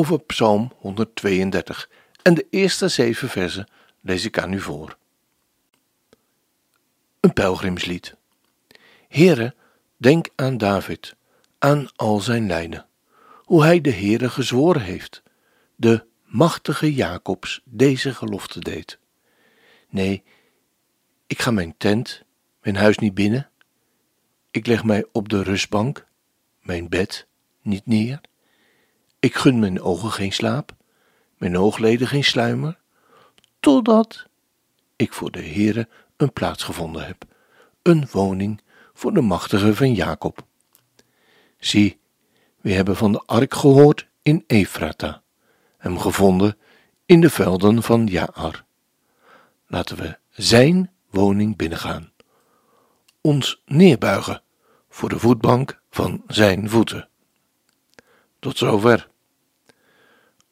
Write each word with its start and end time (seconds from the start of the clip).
over 0.00 0.20
Psalm 0.20 0.72
132 0.76 1.90
en 2.22 2.34
de 2.34 2.46
eerste 2.50 2.88
zeven 2.88 3.28
versen 3.28 3.68
lees 4.00 4.24
ik 4.24 4.38
aan 4.38 4.52
u 4.52 4.60
voor. 4.60 4.96
Een 7.20 7.32
pelgrimslied. 7.32 8.14
Heere, 9.08 9.54
denk 9.96 10.28
aan 10.36 10.58
David, 10.58 11.16
aan 11.58 11.88
al 11.96 12.20
zijn 12.20 12.46
lijden, 12.46 12.86
hoe 13.44 13.62
hij 13.62 13.80
de 13.80 13.92
Heere 13.92 14.30
gezworen 14.30 14.82
heeft, 14.82 15.22
de 15.76 16.04
machtige 16.24 16.94
Jacobs 16.94 17.60
deze 17.64 18.14
gelofte 18.14 18.60
deed. 18.60 18.98
Nee, 19.88 20.22
ik 21.26 21.40
ga 21.42 21.50
mijn 21.50 21.74
tent, 21.76 22.22
mijn 22.62 22.76
huis 22.76 22.98
niet 22.98 23.14
binnen, 23.14 23.50
ik 24.50 24.66
leg 24.66 24.84
mij 24.84 25.06
op 25.12 25.28
de 25.28 25.42
rustbank, 25.42 26.06
mijn 26.60 26.88
bed 26.88 27.26
niet 27.62 27.86
neer. 27.86 28.20
Ik 29.20 29.34
gun 29.34 29.58
mijn 29.58 29.80
ogen 29.80 30.10
geen 30.10 30.32
slaap, 30.32 30.74
mijn 31.36 31.58
oogleden 31.58 32.06
geen 32.06 32.24
sluimer, 32.24 32.78
totdat 33.60 34.26
ik 34.96 35.12
voor 35.12 35.30
de 35.30 35.42
Heere 35.42 35.88
een 36.16 36.32
plaats 36.32 36.62
gevonden 36.62 37.06
heb, 37.06 37.24
een 37.82 38.08
woning 38.12 38.60
voor 38.92 39.12
de 39.12 39.20
machtige 39.20 39.74
van 39.74 39.94
Jacob. 39.94 40.44
Zie, 41.58 42.00
we 42.60 42.72
hebben 42.72 42.96
van 42.96 43.12
de 43.12 43.22
ark 43.26 43.54
gehoord 43.54 44.06
in 44.22 44.44
Efrata, 44.46 45.22
hem 45.78 45.98
gevonden 45.98 46.58
in 47.06 47.20
de 47.20 47.30
velden 47.30 47.82
van 47.82 48.06
Jaar. 48.06 48.64
Laten 49.66 49.96
we 49.96 50.18
zijn 50.30 50.90
woning 51.10 51.56
binnengaan 51.56 52.12
ons 53.20 53.62
neerbuigen 53.66 54.42
voor 54.88 55.08
de 55.08 55.18
voetbank 55.18 55.80
van 55.90 56.22
zijn 56.26 56.70
voeten. 56.70 57.08
Tot 58.38 58.58
zover. 58.58 59.09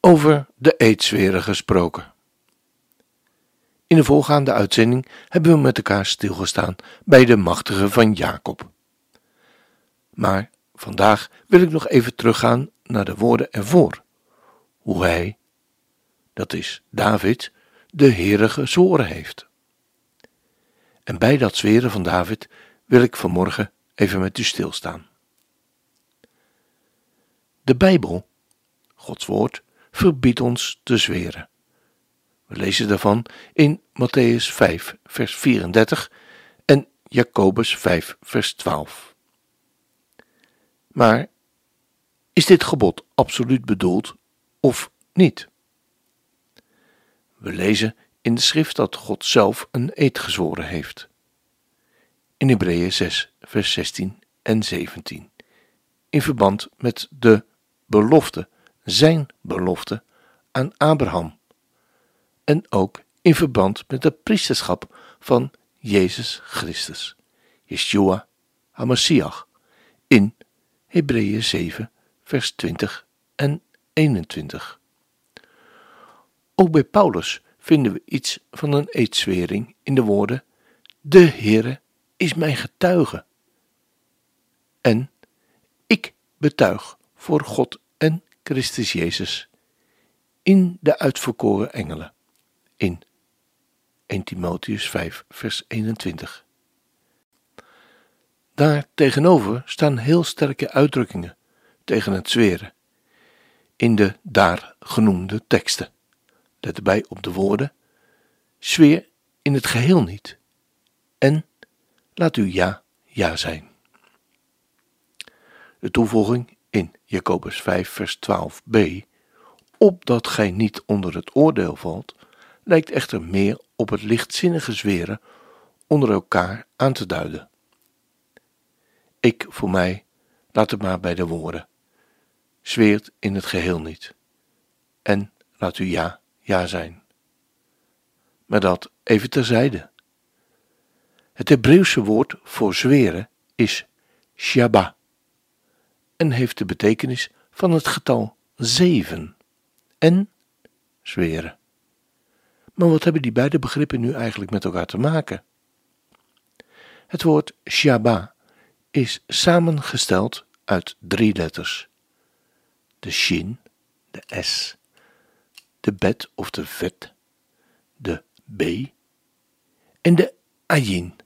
Over 0.01 0.47
de 0.55 0.75
eedsferen 0.77 1.43
gesproken. 1.43 2.13
In 3.87 3.97
de 3.97 4.05
voorgaande 4.05 4.53
uitzending 4.53 5.07
hebben 5.29 5.53
we 5.53 5.59
met 5.59 5.77
elkaar 5.77 6.07
stilgestaan 6.07 6.77
bij 7.05 7.25
de 7.25 7.37
machtige 7.37 7.91
van 7.91 8.13
Jacob. 8.13 8.71
Maar 10.11 10.51
vandaag 10.75 11.31
wil 11.47 11.61
ik 11.61 11.71
nog 11.71 11.89
even 11.89 12.15
teruggaan 12.15 12.71
naar 12.83 13.05
de 13.05 13.15
woorden 13.15 13.51
ervoor. 13.51 14.03
Hoe 14.79 15.05
hij, 15.05 15.37
dat 16.33 16.53
is 16.53 16.83
David, 16.91 17.53
de 17.91 18.13
Heere 18.13 18.49
gezworen 18.49 19.07
heeft. 19.07 19.47
En 21.05 21.19
bij 21.19 21.37
dat 21.37 21.57
zweren 21.57 21.91
van 21.91 22.03
David 22.03 22.49
wil 22.85 23.03
ik 23.03 23.17
vanmorgen 23.17 23.73
even 23.95 24.21
met 24.21 24.39
u 24.39 24.43
stilstaan. 24.43 25.07
De 27.63 27.77
Bijbel, 27.77 28.29
Gods 28.95 29.27
woord, 29.27 29.63
verbiedt 29.91 30.41
ons 30.41 30.81
te 30.83 30.97
zweren. 30.97 31.49
We 32.47 32.57
lezen 32.57 32.89
daarvan 32.89 33.25
in 33.53 33.81
Matthäus 33.93 34.53
5, 34.53 34.97
vers 35.05 35.37
34 35.37 36.11
en 36.65 36.87
Jacobus 37.03 37.77
5, 37.77 38.17
vers 38.21 38.55
12. 38.55 39.15
Maar 40.89 41.27
is 42.33 42.47
dit 42.47 42.65
gebod 42.65 43.05
absoluut 43.15 43.65
bedoeld 43.65 44.15
of 44.61 44.91
niet? 45.13 45.49
We 47.37 47.53
lezen 47.53 47.97
in 48.21 48.35
de 48.35 48.41
schrift 48.41 48.77
dat 48.77 48.97
God 48.97 49.25
zelf 49.25 49.69
een 49.71 49.91
eed 49.95 50.19
gezworen 50.19 50.67
heeft. 50.67 51.09
In 52.37 52.49
Hebreeën 52.49 52.93
6, 52.93 53.33
vers 53.41 53.73
16 53.73 54.19
en 54.43 54.63
17. 54.63 55.31
In 56.11 56.23
verband 56.23 56.69
met 56.77 57.09
de 57.11 57.45
belofte, 57.87 58.49
zijn 58.91 59.27
belofte 59.41 60.03
aan 60.51 60.77
Abraham. 60.77 61.39
En 62.45 62.65
ook 62.69 63.03
in 63.23 63.35
verband 63.35 63.85
met 63.89 64.03
het 64.03 64.23
priesterschap 64.23 64.97
van 65.21 65.51
Jezus 65.79 66.41
Christus, 66.45 67.17
Yeshua 67.65 68.27
HaMashiach, 68.71 69.47
in 70.07 70.35
Hebreeën 70.87 71.43
7, 71.43 71.91
vers 72.25 72.51
20 72.51 73.07
en 73.35 73.63
21. 73.93 74.81
Ook 76.55 76.71
bij 76.71 76.85
Paulus 76.85 77.43
vinden 77.59 77.93
we 77.93 78.03
iets 78.05 78.41
van 78.51 78.73
een 78.73 78.89
eedswering 78.91 79.75
in 79.83 79.95
de 79.95 80.03
woorden: 80.03 80.45
De 81.01 81.31
Heere 81.31 81.81
is 82.17 82.35
mijn 82.35 82.57
getuige. 82.57 83.25
En 84.81 85.11
ik 85.87 86.15
betuig 86.37 86.99
voor 87.15 87.45
God 87.45 87.79
Christus 88.49 88.93
Jezus 88.93 89.49
in 90.43 90.79
de 90.81 90.99
uitverkoren 90.99 91.73
engelen. 91.73 92.13
In 92.77 93.01
1 94.07 94.23
Timotheus 94.23 94.91
5, 94.91 95.25
vers 95.29 95.65
21. 95.67 96.45
Daar 98.55 98.87
tegenover 98.95 99.63
staan 99.65 99.99
heel 99.99 100.25
sterke 100.25 100.71
uitdrukkingen 100.71 101.37
tegen 101.85 102.13
het 102.13 102.31
zweren 102.31 102.75
in 103.77 103.95
de 103.95 104.17
daar 104.23 104.75
genoemde 104.81 105.43
teksten. 105.47 105.89
Let 106.61 106.77
erbij 106.77 107.05
op 107.09 107.23
de 107.23 107.33
woorden: 107.33 107.73
zweer 108.59 109.09
in 109.43 109.55
het 109.55 109.67
geheel 109.67 110.03
niet 110.03 110.39
en 111.19 111.47
laat 112.15 112.37
u 112.37 112.53
ja, 112.53 112.83
ja 113.05 113.37
zijn. 113.37 113.69
De 115.79 115.91
toevoeging 115.91 116.49
in 116.51 116.58
Jacobus 117.11 117.63
5, 117.63 117.89
vers 117.89 118.19
12b, 118.19 118.79
opdat 119.79 120.27
gij 120.27 120.51
niet 120.51 120.83
onder 120.87 121.15
het 121.15 121.37
oordeel 121.37 121.77
valt, 121.77 122.15
lijkt 122.63 122.91
echter 122.91 123.23
meer 123.23 123.61
op 123.77 123.89
het 123.89 124.03
lichtzinnige 124.03 124.73
zweren 124.73 125.21
onder 125.87 126.11
elkaar 126.11 126.67
aan 126.77 126.93
te 126.93 127.07
duiden. 127.07 127.49
Ik 129.21 129.47
voor 129.49 129.71
mij 129.71 130.05
laat 130.53 130.71
het 130.71 130.83
maar 130.83 131.01
bij 131.01 131.15
de 131.15 131.27
woorden: 131.27 131.69
zweert 132.63 133.11
in 133.19 133.35
het 133.35 133.47
geheel 133.47 133.81
niet, 133.81 134.15
en 135.03 135.33
laat 135.57 135.79
u 135.79 135.85
ja, 135.85 136.21
ja 136.41 136.67
zijn. 136.67 137.03
Maar 138.47 138.61
dat 138.61 138.91
even 139.03 139.31
terzijde. 139.31 139.91
Het 141.33 141.49
Hebreeuwse 141.49 142.03
woord 142.03 142.35
voor 142.43 142.75
zweren 142.75 143.29
is 143.55 143.87
Shabbat 144.37 144.97
en 146.19 146.31
heeft 146.31 146.59
de 146.59 146.65
betekenis 146.65 147.31
van 147.51 147.71
het 147.71 147.87
getal 147.87 148.37
zeven 148.57 149.37
en 149.99 150.31
zweren. 151.03 151.59
Maar 152.75 152.89
wat 152.89 153.05
hebben 153.05 153.23
die 153.23 153.33
beide 153.33 153.59
begrippen 153.59 154.01
nu 154.01 154.13
eigenlijk 154.13 154.51
met 154.51 154.65
elkaar 154.65 154.87
te 154.87 154.99
maken? 154.99 155.43
Het 157.07 157.23
woord 157.23 157.53
Shabbat 157.71 158.33
is 158.91 159.25
samengesteld 159.27 160.45
uit 160.65 160.97
drie 160.99 161.35
letters: 161.35 161.89
de 162.99 163.11
shin, 163.11 163.59
de 164.11 164.43
s, 164.43 164.77
de 165.81 165.93
bet 165.93 166.31
of 166.35 166.51
de 166.51 166.67
vet, 166.67 167.13
de 167.97 168.23
b 168.57 168.63
en 170.01 170.15
de 170.15 170.35
ayin. 170.67 171.17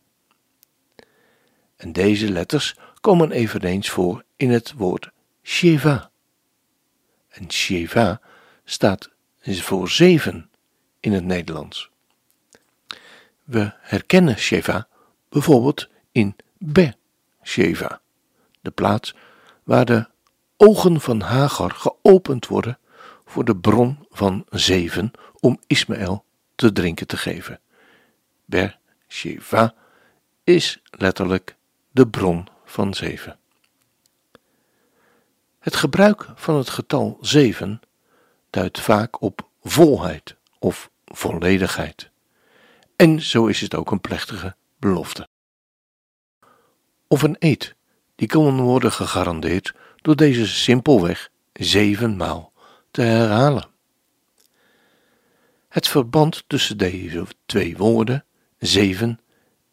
En 1.77 1.93
deze 1.93 2.31
letters 2.31 2.77
komen 3.01 3.31
eveneens 3.31 3.91
voor 3.91 4.25
in 4.43 4.51
het 4.51 4.73
woord 4.73 5.11
Sheva. 5.43 6.11
En 7.29 7.53
Sheva 7.53 8.21
staat 8.65 9.11
voor 9.41 9.91
zeven 9.91 10.51
in 11.01 11.13
het 11.13 11.25
Nederlands. 11.25 11.91
We 13.45 13.73
herkennen 13.81 14.39
Sheva 14.39 14.89
bijvoorbeeld 15.29 15.89
in 16.13 16.37
Be 16.59 16.95
Sheva, 17.43 18.01
de 18.61 18.71
plaats 18.71 19.15
waar 19.63 19.85
de 19.85 20.07
ogen 20.57 21.01
van 21.01 21.21
Hagar 21.21 21.71
geopend 21.71 22.47
worden 22.47 22.79
voor 23.25 23.45
de 23.45 23.57
bron 23.57 24.07
van 24.11 24.45
zeven 24.51 25.11
om 25.41 25.61
Ismaël 25.67 26.25
te 26.55 26.73
drinken 26.73 27.07
te 27.07 27.17
geven. 27.17 27.61
Ber 28.45 28.79
Sheva 29.09 29.75
is 30.45 30.83
letterlijk 30.91 31.57
de 31.91 32.09
bron 32.09 32.47
van 32.65 32.95
zeven. 32.95 33.41
Het 35.63 35.77
gebruik 35.77 36.27
van 36.35 36.57
het 36.57 36.71
getal 36.71 37.19
zeven 37.21 37.81
duidt 38.51 38.81
vaak 38.81 39.21
op 39.21 39.49
volheid 39.63 40.37
of 40.59 40.91
volledigheid. 41.05 42.11
En 42.97 43.21
zo 43.21 43.47
is 43.47 43.61
het 43.61 43.75
ook 43.75 43.91
een 43.91 44.01
plechtige 44.01 44.55
belofte. 44.79 45.29
Of 47.07 47.23
een 47.23 47.37
eed, 47.39 47.75
die 48.15 48.29
kan 48.29 48.61
worden 48.61 48.93
gegarandeerd 48.93 49.75
door 49.97 50.17
deze 50.17 50.47
simpelweg 50.47 51.31
zevenmaal 51.53 52.53
te 52.91 53.03
herhalen. 53.03 53.69
Het 55.69 55.89
verband 55.89 56.45
tussen 56.47 56.79
deze 56.79 57.27
twee 57.47 57.77
woorden, 57.77 58.25
zeven 58.59 59.21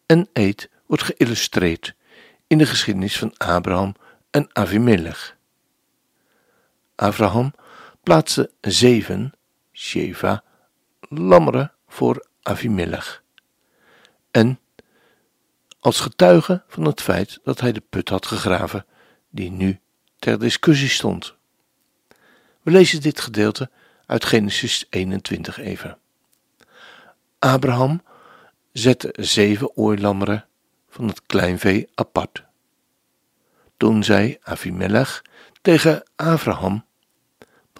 en 0.06 0.28
eed, 0.32 0.70
wordt 0.86 1.02
geïllustreerd 1.02 1.94
in 2.46 2.58
de 2.58 2.66
geschiedenis 2.66 3.18
van 3.18 3.34
Abraham 3.36 3.94
en 4.30 4.48
Avimelech. 4.52 5.38
Abraham 7.00 7.54
plaatste 8.02 8.50
zeven, 8.60 9.32
Sheva, 9.72 10.42
lammeren 11.00 11.72
voor 11.88 12.26
Avimelech. 12.42 13.22
En 14.30 14.58
als 15.78 16.00
getuige 16.00 16.62
van 16.68 16.84
het 16.84 17.00
feit 17.00 17.38
dat 17.42 17.60
hij 17.60 17.72
de 17.72 17.82
put 17.90 18.08
had 18.08 18.26
gegraven 18.26 18.86
die 19.30 19.50
nu 19.50 19.80
ter 20.18 20.38
discussie 20.38 20.88
stond. 20.88 21.34
We 22.62 22.70
lezen 22.70 23.00
dit 23.00 23.20
gedeelte 23.20 23.70
uit 24.06 24.24
Genesis 24.24 24.86
21 24.90 25.58
even. 25.58 25.98
Abraham 27.38 28.02
zette 28.72 29.14
zeven 29.20 29.76
oorlammeren 29.76 30.46
van 30.88 31.06
het 31.06 31.22
kleinvee 31.26 31.88
apart. 31.94 32.44
Toen 33.76 34.04
zei 34.04 34.38
Avimelech 34.42 35.22
tegen 35.62 36.02
Abraham: 36.16 36.88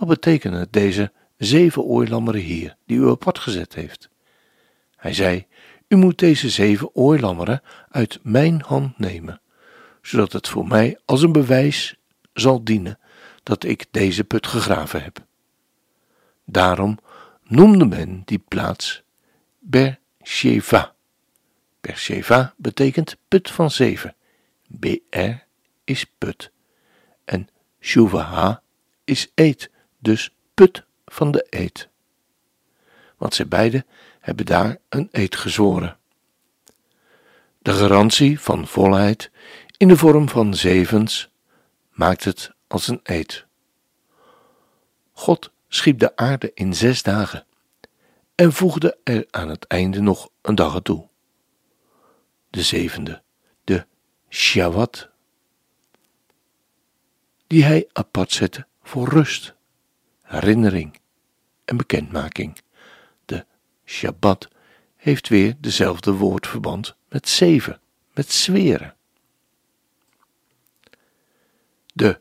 Wat 0.00 0.08
betekenen 0.08 0.68
deze 0.70 1.12
zeven 1.36 1.82
oorlammeren 1.82 2.40
hier 2.40 2.76
die 2.86 2.98
u 2.98 3.08
apart 3.08 3.38
gezet 3.38 3.74
heeft? 3.74 4.08
Hij 4.96 5.14
zei: 5.14 5.46
U 5.88 5.96
moet 5.96 6.18
deze 6.18 6.50
zeven 6.50 6.94
oorlammeren 6.94 7.62
uit 7.88 8.18
mijn 8.22 8.62
hand 8.66 8.98
nemen, 8.98 9.40
zodat 10.02 10.32
het 10.32 10.48
voor 10.48 10.66
mij 10.66 10.98
als 11.04 11.22
een 11.22 11.32
bewijs 11.32 11.96
zal 12.32 12.64
dienen 12.64 12.98
dat 13.42 13.64
ik 13.64 13.86
deze 13.90 14.24
put 14.24 14.46
gegraven 14.46 15.02
heb. 15.02 15.26
Daarom 16.44 16.98
noemde 17.44 17.84
men 17.84 18.22
die 18.24 18.42
plaats 18.48 19.02
Beersheva. 19.58 20.94
Beersheva 21.80 22.54
betekent 22.56 23.16
put 23.28 23.50
van 23.50 23.70
zeven. 23.70 24.16
BR 24.66 25.30
is 25.84 26.04
put. 26.18 26.50
En 27.24 27.48
Shuvaha 27.80 28.62
is 29.04 29.32
eet, 29.34 29.69
dus 30.00 30.34
put 30.54 30.84
van 31.06 31.30
de 31.30 31.46
eet. 31.50 31.88
Want 33.16 33.34
zij 33.34 33.48
beiden 33.48 33.86
hebben 34.20 34.46
daar 34.46 34.78
een 34.88 35.08
eed 35.12 35.36
gezworen. 35.36 35.98
De 37.58 37.72
garantie 37.72 38.40
van 38.40 38.66
volheid 38.66 39.30
in 39.76 39.88
de 39.88 39.96
vorm 39.96 40.28
van 40.28 40.54
zevens 40.54 41.30
maakt 41.90 42.24
het 42.24 42.52
als 42.66 42.88
een 42.88 43.00
eed. 43.02 43.46
God 45.12 45.50
schiep 45.68 45.98
de 45.98 46.16
aarde 46.16 46.50
in 46.54 46.74
zes 46.74 47.02
dagen 47.02 47.46
en 48.34 48.52
voegde 48.52 48.98
er 49.04 49.26
aan 49.30 49.48
het 49.48 49.66
einde 49.66 50.00
nog 50.00 50.30
een 50.42 50.54
dag 50.54 50.74
aan 50.74 50.82
toe. 50.82 51.08
De 52.50 52.62
zevende, 52.62 53.22
de 53.64 53.86
Shabbat, 54.28 55.08
die 57.46 57.64
hij 57.64 57.88
apart 57.92 58.32
zette 58.32 58.66
voor 58.82 59.08
rust, 59.08 59.54
herinnering 60.30 61.00
en 61.64 61.76
bekendmaking. 61.76 62.58
De 63.24 63.46
Shabbat 63.84 64.48
heeft 64.96 65.28
weer 65.28 65.56
dezelfde 65.58 66.12
woordverband 66.12 66.94
met 67.08 67.28
zeven, 67.28 67.80
met 68.12 68.32
zweren. 68.32 68.96
De 71.94 72.20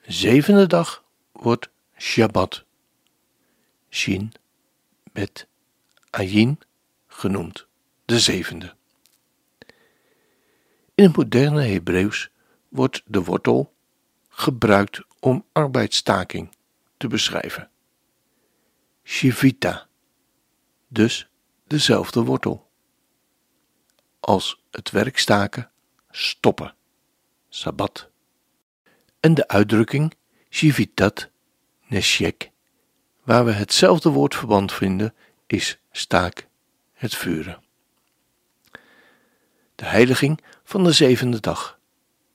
zevende 0.00 0.66
dag 0.66 1.04
wordt 1.32 1.68
Shabbat, 1.96 2.64
Shin, 3.90 4.32
Bet, 5.12 5.46
Ayin 6.10 6.58
genoemd, 7.06 7.66
de 8.04 8.20
zevende. 8.20 8.74
In 10.94 11.04
het 11.04 11.16
moderne 11.16 11.62
Hebreeuws 11.62 12.30
wordt 12.68 13.02
de 13.06 13.22
wortel 13.22 13.74
gebruikt 14.28 15.00
om 15.20 15.44
arbeidstaking 15.52 16.56
te 16.98 17.08
beschrijven. 17.08 17.70
Shivita, 19.04 19.86
dus 20.88 21.30
dezelfde 21.66 22.22
wortel. 22.24 22.70
Als 24.20 24.62
het 24.70 24.90
werk 24.90 25.18
staken, 25.18 25.70
stoppen, 26.10 26.74
sabbat. 27.48 28.10
En 29.20 29.34
de 29.34 29.48
uitdrukking 29.48 30.14
Shivitat 30.50 31.30
Neshek, 31.86 32.50
waar 33.22 33.44
we 33.44 33.52
hetzelfde 33.52 34.08
woordverband 34.08 34.72
vinden, 34.72 35.14
is 35.46 35.78
staak 35.90 36.48
het 36.92 37.14
vuren. 37.14 37.62
De 39.74 39.84
heiliging 39.84 40.40
van 40.64 40.84
de 40.84 40.92
zevende 40.92 41.40
dag, 41.40 41.78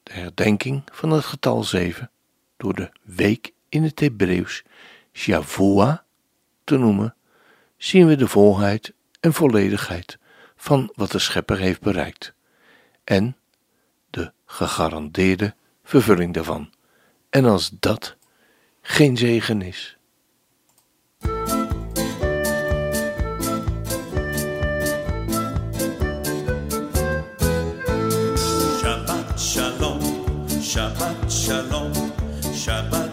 de 0.03 0.13
herdenking 0.13 0.83
van 0.91 1.11
het 1.11 1.25
getal 1.25 1.63
zeven, 1.63 2.11
door 2.57 2.73
de 2.73 2.91
week 3.01 3.52
in 3.73 3.83
het 3.83 3.99
Hebreeuws 3.99 4.63
Shavua 5.13 6.05
te 6.63 6.77
noemen, 6.77 7.15
zien 7.77 8.07
we 8.07 8.15
de 8.15 8.27
volheid 8.27 8.93
en 9.19 9.33
volledigheid 9.33 10.17
van 10.55 10.91
wat 10.95 11.11
de 11.11 11.19
Schepper 11.19 11.57
heeft 11.57 11.81
bereikt 11.81 12.33
en 13.03 13.37
de 14.09 14.31
gegarandeerde 14.45 15.55
vervulling 15.83 16.33
daarvan. 16.33 16.71
En 17.29 17.45
als 17.45 17.69
dat 17.79 18.15
geen 18.81 19.17
zegen 19.17 19.61
is. 19.61 19.97
Shabbat 28.79 29.39
shalom, 29.39 29.99
Shabbat 30.61 31.31
shalom, 31.31 31.91
Shabbat, 32.53 33.12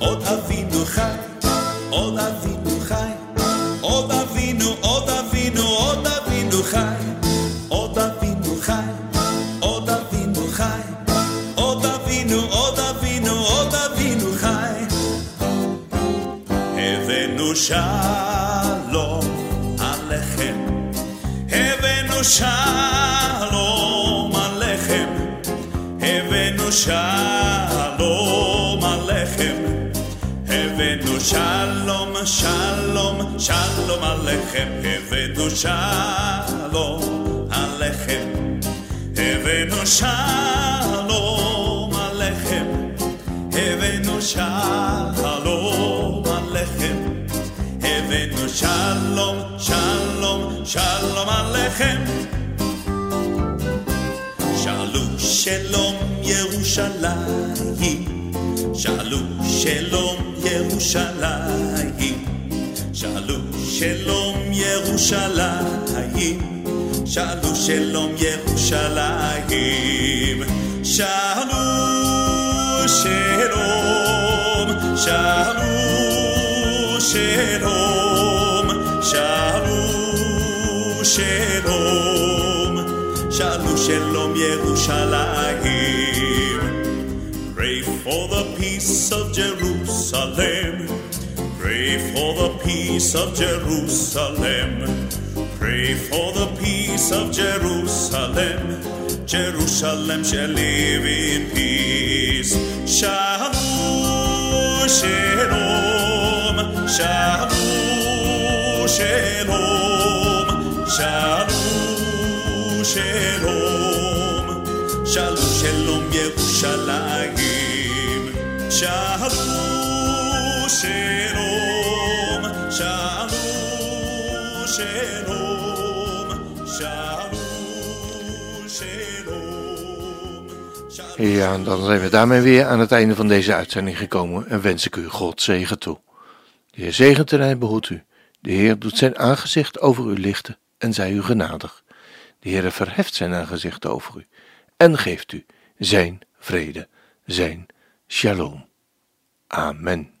Od 0.00 0.22
Avinu 0.34 0.84
chai, 0.94 1.18
Od 1.92 2.18
Avinu 2.18 2.76
chai. 2.88 3.12
Od 3.82 4.12
Avinu, 4.12 4.68
Od 4.82 5.08
Avinu, 5.18 5.64
Od 5.88 6.06
Avinu 6.06 6.62
chai. 6.70 7.04
Od 7.70 7.98
Avinu 7.98 8.54
chai, 8.66 8.94
Od 9.60 9.88
Avinu 9.88 10.44
chai. 10.56 10.84
Od 11.56 11.84
Avinu, 11.84 12.40
Od 12.64 12.78
Avinu, 12.78 13.34
Od 13.58 13.74
Avinu 13.84 14.30
chai. 14.40 14.86
הבאנו 16.78 17.56
שלום 17.56 19.24
עליכם, 19.78 20.56
הבאנו 21.52 22.24
שלום 22.24 24.32
עליכם, 24.36 25.08
הבאנו 26.00 26.72
שלום 26.72 27.09
שלום, 32.20 32.26
שלום, 32.26 33.38
שלום 33.38 34.04
עליכם, 34.04 34.68
הבאנו 34.84 35.50
שלום 35.50 37.00
עליכם, 37.50 38.28
הבאנו 39.16 39.86
שלום 39.86 41.90
עליכם. 41.96 42.66
הבאנו 43.52 44.22
שלום 44.22 46.22
עליכם, 46.26 46.96
הבאנו 47.82 48.48
שלום, 48.48 49.38
שלום 49.58 50.56
Shalom 50.66 51.30
Alechem. 51.30 52.02
Shalu 54.62 55.04
Shalom 55.16 55.96
Yerushalayim. 56.26 58.19
Shalom, 58.73 59.43
shalom, 59.43 60.17
Yerushalayim. 60.39 62.23
Shalom, 62.95 63.51
shalom, 63.67 64.53
Yerushalayim. 64.53 66.39
Shalom, 67.05 67.53
shalom, 67.53 68.15
Yerushalayim. 68.15 70.45
Shalom, 70.85 72.87
shalom, 72.87 74.69
shalom, 74.95 76.99
shalom, 77.01 78.67
shalom, 79.03 81.03
shalom, 81.03 82.75
shalom, 83.29 83.77
shalom, 83.77 84.33
Yerushalayim. 84.33 86.61
Pray 87.53 87.81
for 87.81 88.27
the 88.27 88.43
Pray 91.91 91.99
for 92.13 92.31
the 92.35 92.49
peace 92.63 93.11
of 93.15 93.35
Jerusalem. 93.35 95.09
Pray 95.59 95.93
for 95.93 96.31
the 96.31 96.47
peace 96.57 97.11
of 97.11 97.33
Jerusalem. 97.33 98.79
Jerusalem 99.25 100.23
shall 100.23 100.47
live 100.47 101.05
in 101.05 101.51
peace. 101.51 102.55
Shalom, 102.87 103.51
shalom, 104.87 106.87
shalom, 106.87 108.87
shalom, 108.87 110.47
shalom, 110.87 111.49
shalom, 112.85 114.63
shalom, 115.05 115.35
shalom, 115.35 116.09
Yerushalayim. 116.15 118.31
Shalom, 118.71 120.69
shalom, 120.69 121.50
Ja, 131.23 131.57
dan 131.57 131.85
zijn 131.85 132.01
we 132.01 132.09
daarmee 132.09 132.41
weer 132.41 132.65
aan 132.65 132.79
het 132.79 132.91
einde 132.91 133.15
van 133.15 133.27
deze 133.27 133.53
uitzending 133.53 133.97
gekomen 133.97 134.47
en 134.47 134.61
wens 134.61 134.85
ik 134.85 134.95
u 134.95 135.07
God 135.07 135.41
zegen 135.41 135.79
toe. 135.79 135.99
De 136.71 136.81
Heer 136.81 136.93
zegent 136.93 137.31
en 137.31 137.39
hij 137.39 137.57
behoedt 137.57 137.89
u. 137.89 138.03
De 138.39 138.51
Heer 138.51 138.79
doet 138.79 138.97
zijn 138.97 139.17
aangezicht 139.17 139.79
over 139.79 140.05
u 140.05 140.13
lichten 140.19 140.57
en 140.77 140.93
zij 140.93 141.11
u 141.11 141.21
genadig. 141.21 141.83
De 142.39 142.49
Heer 142.49 142.71
verheft 142.71 143.13
zijn 143.13 143.33
aangezicht 143.33 143.85
over 143.85 144.17
u 144.17 144.25
en 144.77 144.97
geeft 144.97 145.31
u 145.31 145.45
zijn 145.77 146.21
vrede, 146.39 146.87
zijn 147.25 147.65
shalom. 148.07 148.65
Amen. 149.47 150.20